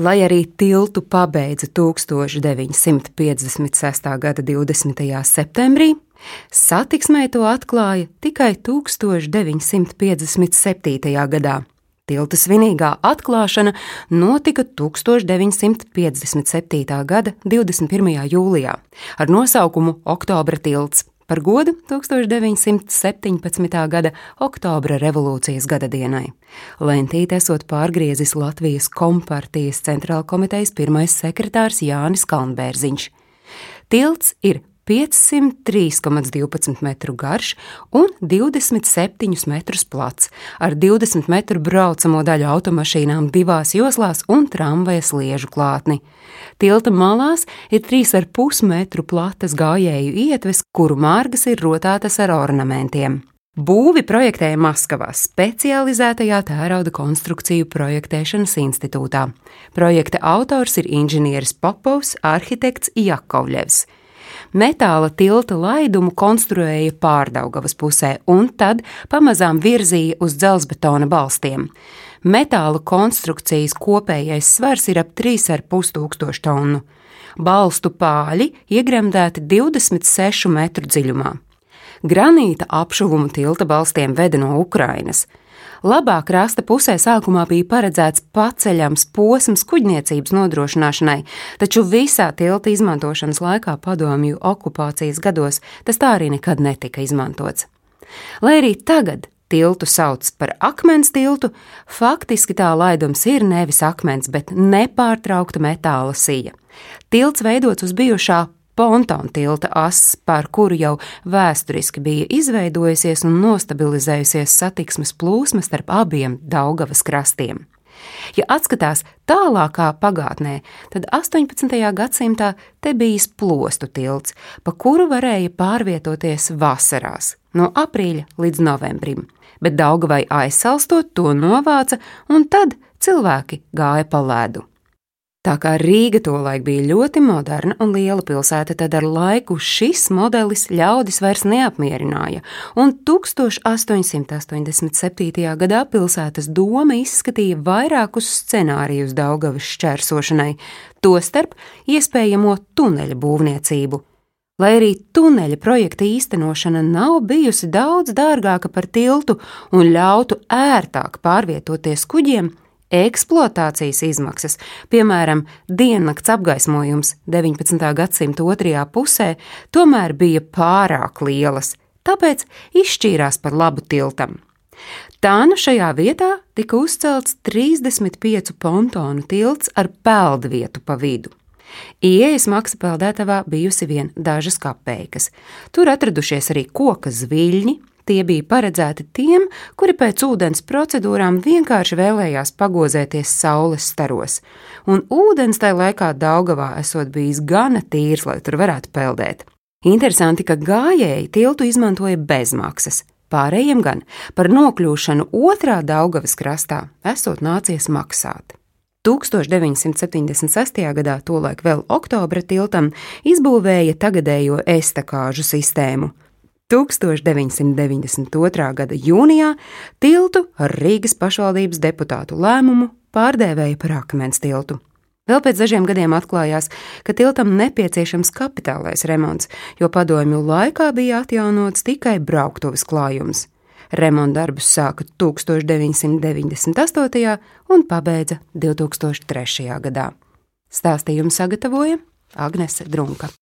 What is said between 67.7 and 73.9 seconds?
pusē un tad pamazām virzīja uz dzelzbetona balstiem. Metāla konstrukcijas